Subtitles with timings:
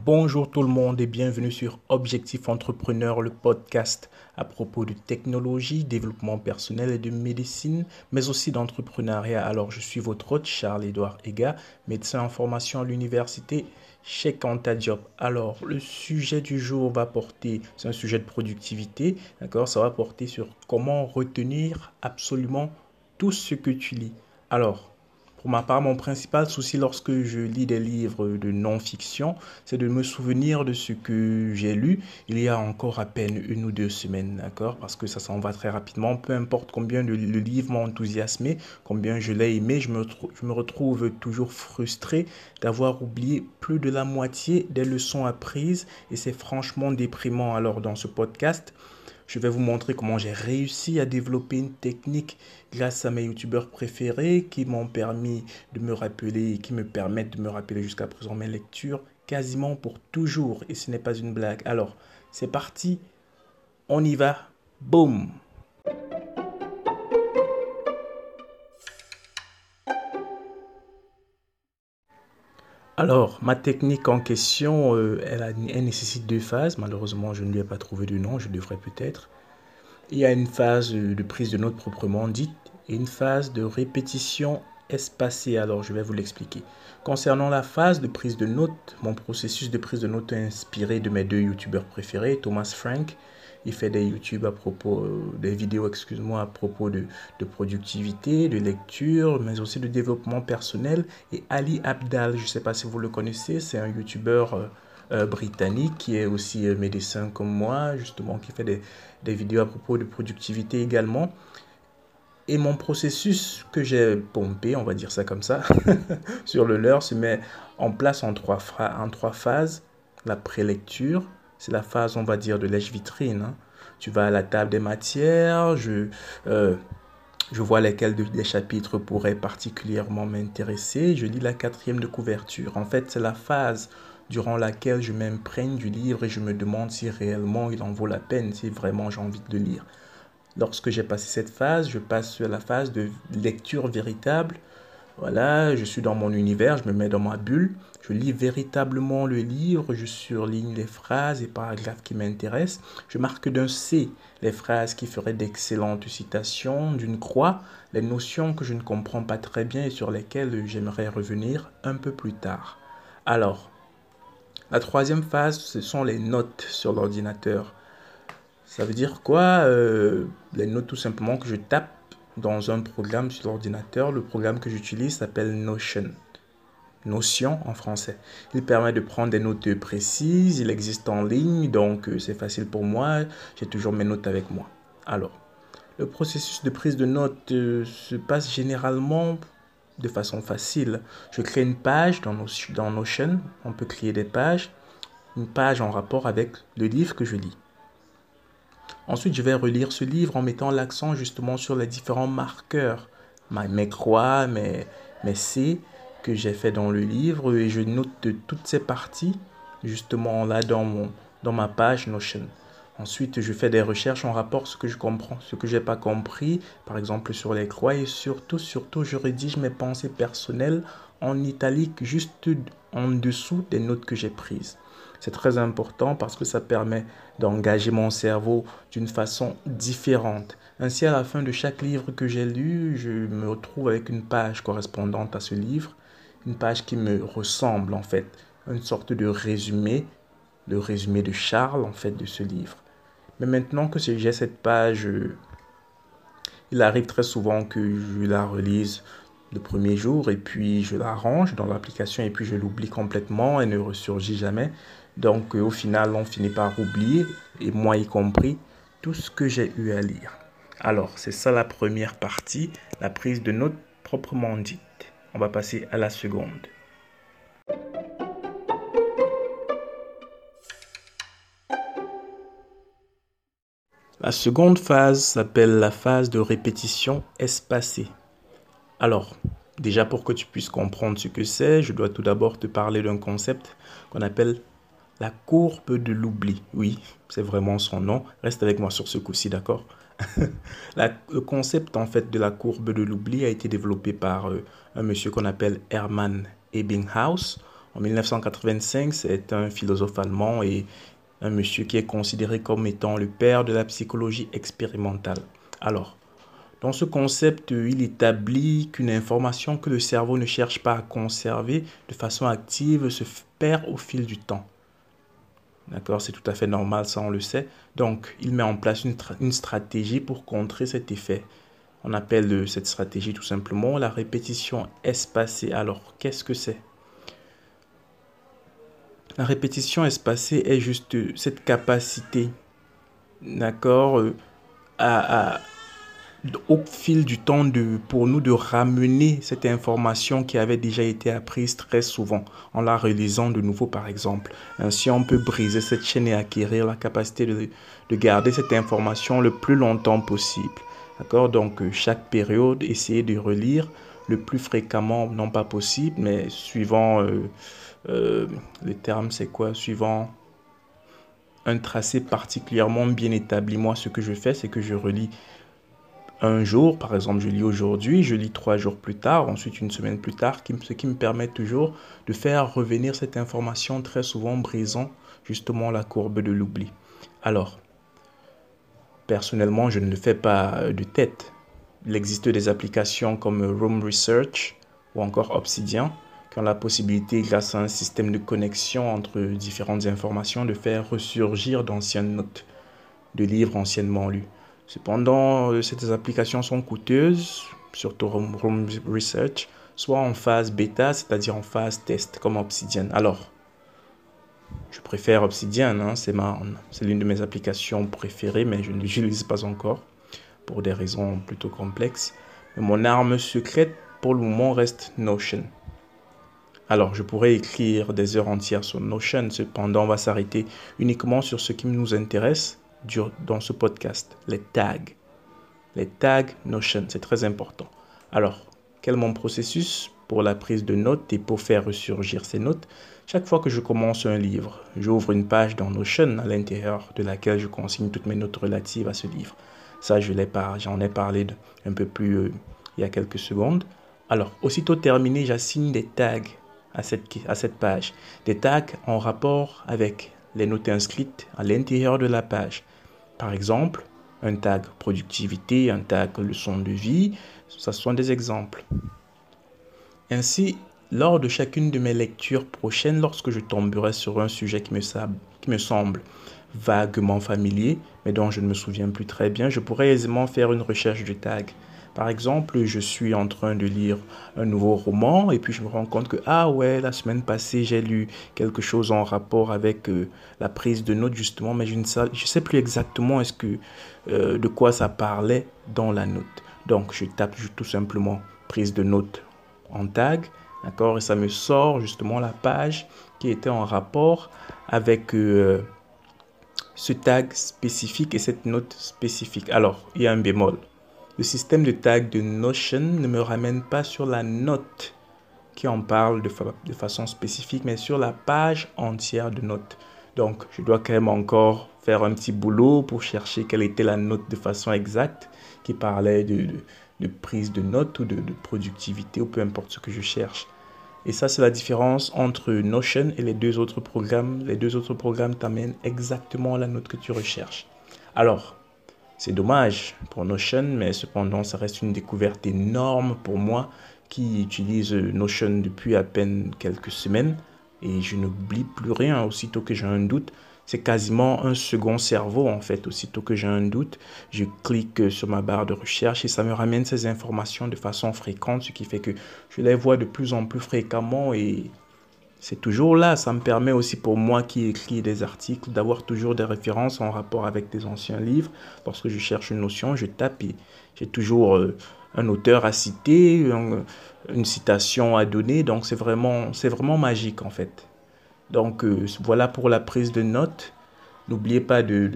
[0.00, 4.08] Bonjour tout le monde et bienvenue sur Objectif Entrepreneur, le podcast
[4.38, 9.44] à propos de technologie, développement personnel et de médecine, mais aussi d'entrepreneuriat.
[9.44, 11.56] Alors, je suis votre hôte Charles-Édouard Ega,
[11.88, 13.66] médecin en formation à l'université
[14.02, 14.34] chez
[14.78, 15.00] Job.
[15.18, 19.90] Alors, le sujet du jour va porter, c'est un sujet de productivité, d'accord Ça va
[19.90, 22.70] porter sur comment retenir absolument
[23.18, 24.14] tout ce que tu lis.
[24.48, 24.91] Alors,
[25.42, 29.34] pour ma part, mon principal souci lorsque je lis des livres de non-fiction,
[29.64, 31.98] c'est de me souvenir de ce que j'ai lu
[32.28, 34.76] il y a encore à peine une ou deux semaines, d'accord?
[34.76, 36.16] Parce que ça s'en va très rapidement.
[36.16, 40.06] Peu importe combien le, livre m'a enthousiasmé, combien je l'ai aimé, je me,
[40.40, 42.26] je me retrouve toujours frustré
[42.60, 47.56] d'avoir oublié plus de la moitié des leçons apprises et c'est franchement déprimant.
[47.56, 48.74] Alors dans ce podcast,
[49.32, 52.36] je vais vous montrer comment j'ai réussi à développer une technique
[52.70, 57.38] grâce à mes youtubeurs préférés qui m'ont permis de me rappeler et qui me permettent
[57.38, 60.64] de me rappeler jusqu'à présent mes lectures quasiment pour toujours.
[60.68, 61.62] Et ce n'est pas une blague.
[61.64, 61.96] Alors,
[62.30, 62.98] c'est parti.
[63.88, 64.36] On y va.
[64.82, 65.30] Boum.
[73.02, 76.78] Alors, ma technique en question, euh, elle, nécessite deux phases.
[76.78, 79.28] Malheureusement, je ne lui ai pas trouvé de nom, je devrais peut-être.
[80.12, 82.54] Il y a une phase de prise de notes proprement dite
[82.88, 85.56] et une phase de répétition espacée.
[85.56, 86.62] Alors, je vais vous l'expliquer.
[87.02, 91.00] Concernant la phase de prise de notes, mon processus de prise de notes est inspiré
[91.00, 93.16] de mes deux youtubeurs préférés, Thomas Frank
[93.64, 97.04] il fait des YouTube à propos, euh, des vidéos, excuse-moi, à propos de,
[97.38, 101.04] de, productivité, de lecture, mais aussi de développement personnel.
[101.32, 104.66] Et Ali Abdal, je ne sais pas si vous le connaissez, c'est un YouTuber euh,
[105.12, 108.82] euh, britannique qui est aussi médecin comme moi, justement, qui fait des,
[109.22, 111.32] des vidéos à propos de productivité également.
[112.48, 115.62] Et mon processus que j'ai pompé, on va dire ça comme ça,
[116.44, 117.40] sur le leur se met
[117.78, 119.84] en place en trois, en trois phases.
[120.24, 121.24] La prélecture,
[121.62, 123.42] c'est la phase, on va dire, de lèche-vitrine.
[123.42, 123.54] Hein.
[124.00, 126.08] Tu vas à la table des matières, je,
[126.48, 126.74] euh,
[127.52, 131.14] je vois lesquels des chapitres pourraient particulièrement m'intéresser.
[131.14, 132.76] Je lis la quatrième de couverture.
[132.76, 133.90] En fait, c'est la phase
[134.28, 138.06] durant laquelle je m'imprègne du livre et je me demande si réellement il en vaut
[138.06, 139.86] la peine, si vraiment j'ai envie de le lire.
[140.56, 144.56] Lorsque j'ai passé cette phase, je passe à la phase de lecture véritable
[145.18, 149.26] voilà, je suis dans mon univers, je me mets dans ma bulle, je lis véritablement
[149.26, 154.08] le livre, je surligne les phrases et paragraphes qui m'intéressent, je marque d'un C
[154.40, 157.60] les phrases qui feraient d'excellentes citations, d'une croix
[157.92, 161.94] les notions que je ne comprends pas très bien et sur lesquelles j'aimerais revenir un
[161.94, 162.78] peu plus tard.
[163.26, 163.70] Alors,
[164.70, 167.74] la troisième phase, ce sont les notes sur l'ordinateur.
[168.64, 171.90] Ça veut dire quoi euh, Les notes tout simplement que je tape
[172.36, 174.12] dans un programme sur l'ordinateur.
[174.12, 176.10] Le programme que j'utilise s'appelle Notion.
[177.04, 178.16] Notion en français.
[178.54, 182.66] Il permet de prendre des notes précises, il existe en ligne, donc euh, c'est facile
[182.66, 183.22] pour moi,
[183.56, 184.68] j'ai toujours mes notes avec moi.
[185.04, 185.32] Alors,
[185.98, 189.38] le processus de prise de notes euh, se passe généralement
[189.98, 191.00] de façon facile.
[191.32, 192.36] Je crée une page dans,
[192.70, 194.70] dans Notion, on peut créer des pages,
[195.36, 197.56] une page en rapport avec le livre que je lis.
[199.08, 203.08] Ensuite, je vais relire ce livre en mettant l'accent justement sur les différents marqueurs,
[203.50, 204.86] mes croix, mes,
[205.24, 205.80] mes C
[206.22, 209.38] que j'ai fait dans le livre et je note de toutes ces parties
[209.84, 211.10] justement là dans, mon,
[211.42, 212.46] dans ma page Notion.
[212.98, 215.96] Ensuite, je fais des recherches en rapport ce que je comprends, ce que j'ai pas
[215.96, 220.84] compris, par exemple sur les croix et surtout, surtout, je rédige mes pensées personnelles
[221.20, 222.48] en italique juste
[222.92, 224.78] en dessous des notes que j'ai prises.
[225.22, 227.06] C'est très important parce que ça permet
[227.38, 230.58] d'engager mon cerveau d'une façon différente.
[230.80, 234.24] Ainsi, à la fin de chaque livre que j'ai lu, je me retrouve avec une
[234.24, 235.94] page correspondante à ce livre,
[236.44, 238.26] une page qui me ressemble en fait,
[238.66, 240.08] une sorte de résumé,
[240.66, 242.78] le résumé de Charles en fait de ce livre.
[243.38, 245.08] Mais maintenant que j'ai cette page,
[246.72, 249.04] il arrive très souvent que je la relise
[249.52, 253.60] le premier jour et puis je la range dans l'application et puis je l'oublie complètement
[253.60, 254.72] et ne ressurgit jamais.
[255.16, 257.26] Donc euh, au final, on finit par oublier,
[257.60, 258.58] et moi y compris,
[259.02, 260.38] tout ce que j'ai eu à lire.
[260.80, 262.70] Alors, c'est ça la première partie,
[263.00, 264.80] la prise de notes proprement dite.
[265.34, 266.66] On va passer à la seconde.
[274.20, 278.06] La seconde phase s'appelle la phase de répétition espacée.
[279.00, 279.36] Alors,
[279.80, 283.02] déjà pour que tu puisses comprendre ce que c'est, je dois tout d'abord te parler
[283.02, 283.76] d'un concept
[284.10, 284.60] qu'on appelle
[285.22, 286.64] la courbe de l'oubli.
[286.74, 286.98] Oui,
[287.28, 288.24] c'est vraiment son nom.
[288.42, 289.84] Reste avec moi sur ce coup-ci, d'accord?
[290.96, 294.64] Le concept en fait de la courbe de l'oubli a été développé par euh,
[294.96, 297.60] un monsieur qu'on appelle Hermann Ebbinghaus
[297.94, 300.86] En 1985, c'est un philosophe allemand et
[301.40, 305.38] un monsieur qui est considéré comme étant le père de la psychologie expérimentale.
[305.80, 306.16] Alors,
[306.80, 311.84] dans ce concept, il établit qu'une information que le cerveau ne cherche pas à conserver
[312.08, 313.22] de façon active se
[313.60, 314.66] perd au fil du temps.
[315.92, 317.68] D'accord C'est tout à fait normal, ça on le sait.
[317.96, 321.44] Donc, il met en place une, stratégie pour contrer cet effet.
[322.02, 325.72] On appelle cette stratégie tout simplement la répétition espacée.
[325.72, 326.78] Alors, qu'est-ce que c'est?
[329.36, 332.50] La répétition espacée est juste cette capacité,
[333.40, 334.34] d'accord, euh,
[334.98, 335.60] à,
[336.68, 337.64] au fil du temps
[338.08, 342.44] pour nous de ramener cette information qui avait déjà été apprise très souvent
[342.74, 344.52] en la relisant de nouveau par exemple.
[344.78, 347.68] Ainsi on peut briser cette chaîne et acquérir la capacité de,
[348.08, 350.68] de garder cette information le plus longtemps possible.
[351.18, 351.48] D'accord?
[351.48, 353.88] Donc euh, chaque période, essayer de relire
[354.28, 357.42] le plus fréquemment, non pas possible, mais suivant euh,
[358.08, 358.46] euh,
[358.84, 359.74] les termes, c'est quoi?
[359.74, 360.30] Suivant
[361.66, 363.76] un tracé particulièrement bien établi.
[363.76, 365.30] Moi, ce que je fais, c'est que je relis
[366.42, 369.92] un jour, par exemple, je lis aujourd'hui, je lis trois jours plus tard, ensuite une
[369.92, 371.94] semaine plus tard, ce qui me permet toujours
[372.26, 375.10] de faire revenir cette information très souvent brisant
[375.44, 376.92] justement la courbe de l'oubli.
[377.44, 377.78] Alors,
[379.28, 381.52] personnellement, je ne le fais pas de tête.
[382.06, 384.76] Il existe des applications comme Room Research
[385.14, 386.12] ou encore Obsidian
[386.50, 391.08] qui ont la possibilité, grâce à un système de connexion entre différentes informations, de faire
[391.08, 392.66] ressurgir d'anciennes notes
[393.36, 394.44] de livres anciennement lus.
[394.92, 397.62] Cependant, euh, ces applications sont coûteuses,
[397.94, 399.66] surtout Room Research,
[399.96, 403.06] soit en phase bêta, c'est-à-dire en phase test, comme Obsidian.
[403.14, 403.50] Alors,
[404.90, 406.34] je préfère Obsidian, hein, c'est,
[406.90, 410.02] c'est l'une de mes applications préférées, mais je ne l'utilise pas encore
[410.66, 412.34] pour des raisons plutôt complexes.
[412.76, 415.64] Mais mon arme secrète pour le moment reste Notion.
[416.90, 420.66] Alors, je pourrais écrire des heures entières sur Notion, cependant, on va s'arrêter
[420.98, 422.81] uniquement sur ce qui nous intéresse
[423.46, 424.98] dans ce podcast, les tags.
[425.96, 427.88] Les tags Notion, c'est très important.
[428.30, 428.66] Alors,
[429.02, 432.88] quel est mon processus pour la prise de notes et pour faire ressurgir ces notes?
[433.26, 437.22] Chaque fois que je commence un livre, j'ouvre une page dans Notion à l'intérieur de
[437.22, 439.56] laquelle je consigne toutes mes notes relatives à ce livre.
[440.00, 441.46] Ça, je l'ai pas, j'en ai parlé
[441.86, 442.52] un peu plus euh,
[442.96, 443.84] il y a quelques secondes.
[444.28, 446.40] Alors, aussitôt terminé, j'assigne des tags
[446.94, 448.12] à cette, à cette page.
[448.44, 452.84] Des tags en rapport avec les notes inscrites à l'intérieur de la page.
[453.42, 454.04] Par exemple,
[454.44, 457.32] un tag productivité, un tag leçon de vie,
[457.66, 458.84] ce sont des exemples.
[460.30, 460.76] Ainsi,
[461.10, 465.00] lors de chacune de mes lectures prochaines, lorsque je tomberai sur un sujet qui me,
[465.00, 466.22] qui me semble
[466.76, 470.72] vaguement familier, mais dont je ne me souviens plus très bien, je pourrais aisément faire
[470.72, 471.72] une recherche de tag.
[472.14, 474.18] Par exemple, je suis en train de lire
[474.56, 477.84] un nouveau roman et puis je me rends compte que, ah ouais, la semaine passée,
[477.84, 480.28] j'ai lu quelque chose en rapport avec euh,
[480.60, 483.40] la prise de notes justement, mais je ne sais, plus exactement
[484.28, 486.44] euh, de quoi ça parlait dans la note.
[486.86, 489.42] Donc, je tape tout simplement prise de notes
[489.90, 490.44] en tag,
[490.84, 493.06] d'accord, et ça me sort justement la page
[493.38, 494.50] qui était en rapport
[494.88, 495.82] avec euh,
[496.94, 499.70] ce tag spécifique et cette note spécifique.
[499.70, 500.76] Alors, il y a un bémol.
[501.38, 505.14] Le système de tag de Notion ne me ramène pas sur la note
[505.74, 506.50] qui en parle de,
[506.92, 509.96] façon spécifique, mais sur la page entière de notes.
[510.36, 514.18] Donc, je dois quand même encore faire un petit boulot pour chercher quelle était la
[514.18, 515.48] note de façon exacte
[515.84, 516.66] qui parlait de,
[517.40, 520.66] prise de notes ou de, productivité ou peu importe ce que je cherche.
[521.24, 524.66] Et ça, c'est la différence entre Notion et les deux autres programmes.
[524.66, 527.86] Les deux autres programmes t'amènent exactement la note que tu recherches.
[528.34, 528.76] Alors,
[529.44, 533.90] c'est dommage pour Notion, mais cependant, ça reste une découverte énorme pour moi
[534.28, 537.56] qui utilise Notion depuis à peine quelques semaines
[538.02, 540.52] et je n'oublie plus rien aussitôt que j'ai un doute.
[540.86, 543.08] C'est quasiment un second cerveau en fait.
[543.08, 544.20] Aussitôt que j'ai un doute,
[544.52, 548.32] je clique sur ma barre de recherche et ça me ramène ces informations de façon
[548.32, 549.32] fréquente, ce qui fait que
[549.70, 551.90] je les vois de plus en plus fréquemment et
[552.62, 553.34] c'est toujours là.
[553.34, 557.32] Ça me permet aussi pour moi qui écris des articles d'avoir toujours des références en
[557.32, 558.70] rapport avec des anciens livres.
[559.04, 560.76] Lorsque je cherche une notion, je tape et
[561.16, 561.96] j'ai toujours euh,
[562.36, 563.68] un auteur à citer,
[564.48, 565.82] une citation à donner.
[565.82, 568.06] Donc c'est vraiment, magique en fait.
[568.70, 570.92] Donc euh, voilà pour la prise de notes.
[571.48, 572.30] N'oubliez pas de,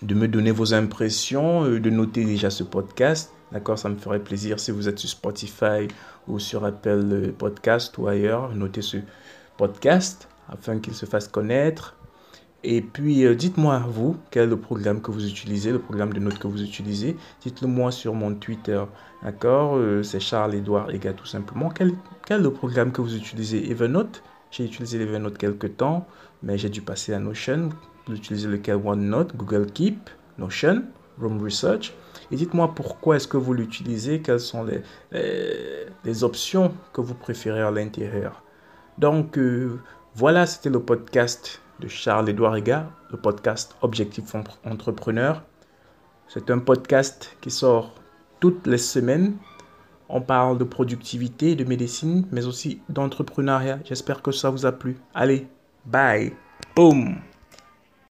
[0.00, 3.32] me donner vos impressions, euh, de noter déjà ce podcast.
[3.52, 5.86] D'accord, ça me ferait plaisir si vous êtes sur Spotify
[6.26, 8.96] ou sur Apple Podcast ou ailleurs, notez ce
[9.58, 11.94] podcast afin qu'il se fasse connaître.
[12.64, 16.20] Et puis, euh, dites-moi, vous, quel est le programme que vous utilisez, le programme de
[16.20, 17.16] notes que vous utilisez?
[17.42, 18.82] Dites-le moi sur mon Twitter.
[19.22, 19.76] D'accord?
[19.76, 21.70] Euh, C'est Charles-Édouard Ega, tout simplement.
[21.70, 21.92] Quel,
[22.24, 23.70] quel, est le programme que vous utilisez?
[23.70, 24.22] Evernote?
[24.50, 26.06] J'ai utilisé Evernote quelques temps,
[26.42, 27.70] mais j'ai dû passer à Notion.
[28.06, 28.76] Vous utilisez lequel?
[28.76, 30.84] OneNote, Google Keep, Notion,
[31.26, 31.92] Research.
[32.30, 34.82] Et dites-moi pourquoi est-ce que vous l'utilisez, quelles sont les,
[36.04, 38.42] les, options que vous préférez à l'intérieur.
[38.98, 39.80] Donc, euh,
[40.14, 45.42] voilà, c'était le podcast de Charles-Édouard Ega, le podcast Objectif Entrepreneur.
[46.28, 47.94] C'est un podcast qui sort
[48.40, 49.36] toutes les semaines.
[50.08, 53.78] On parle de productivité, de médecine, mais aussi d'entrepreneuriat.
[53.84, 54.96] J'espère que ça vous a plu.
[55.14, 55.46] Allez,
[55.86, 56.32] bye.
[56.76, 57.31] Boom.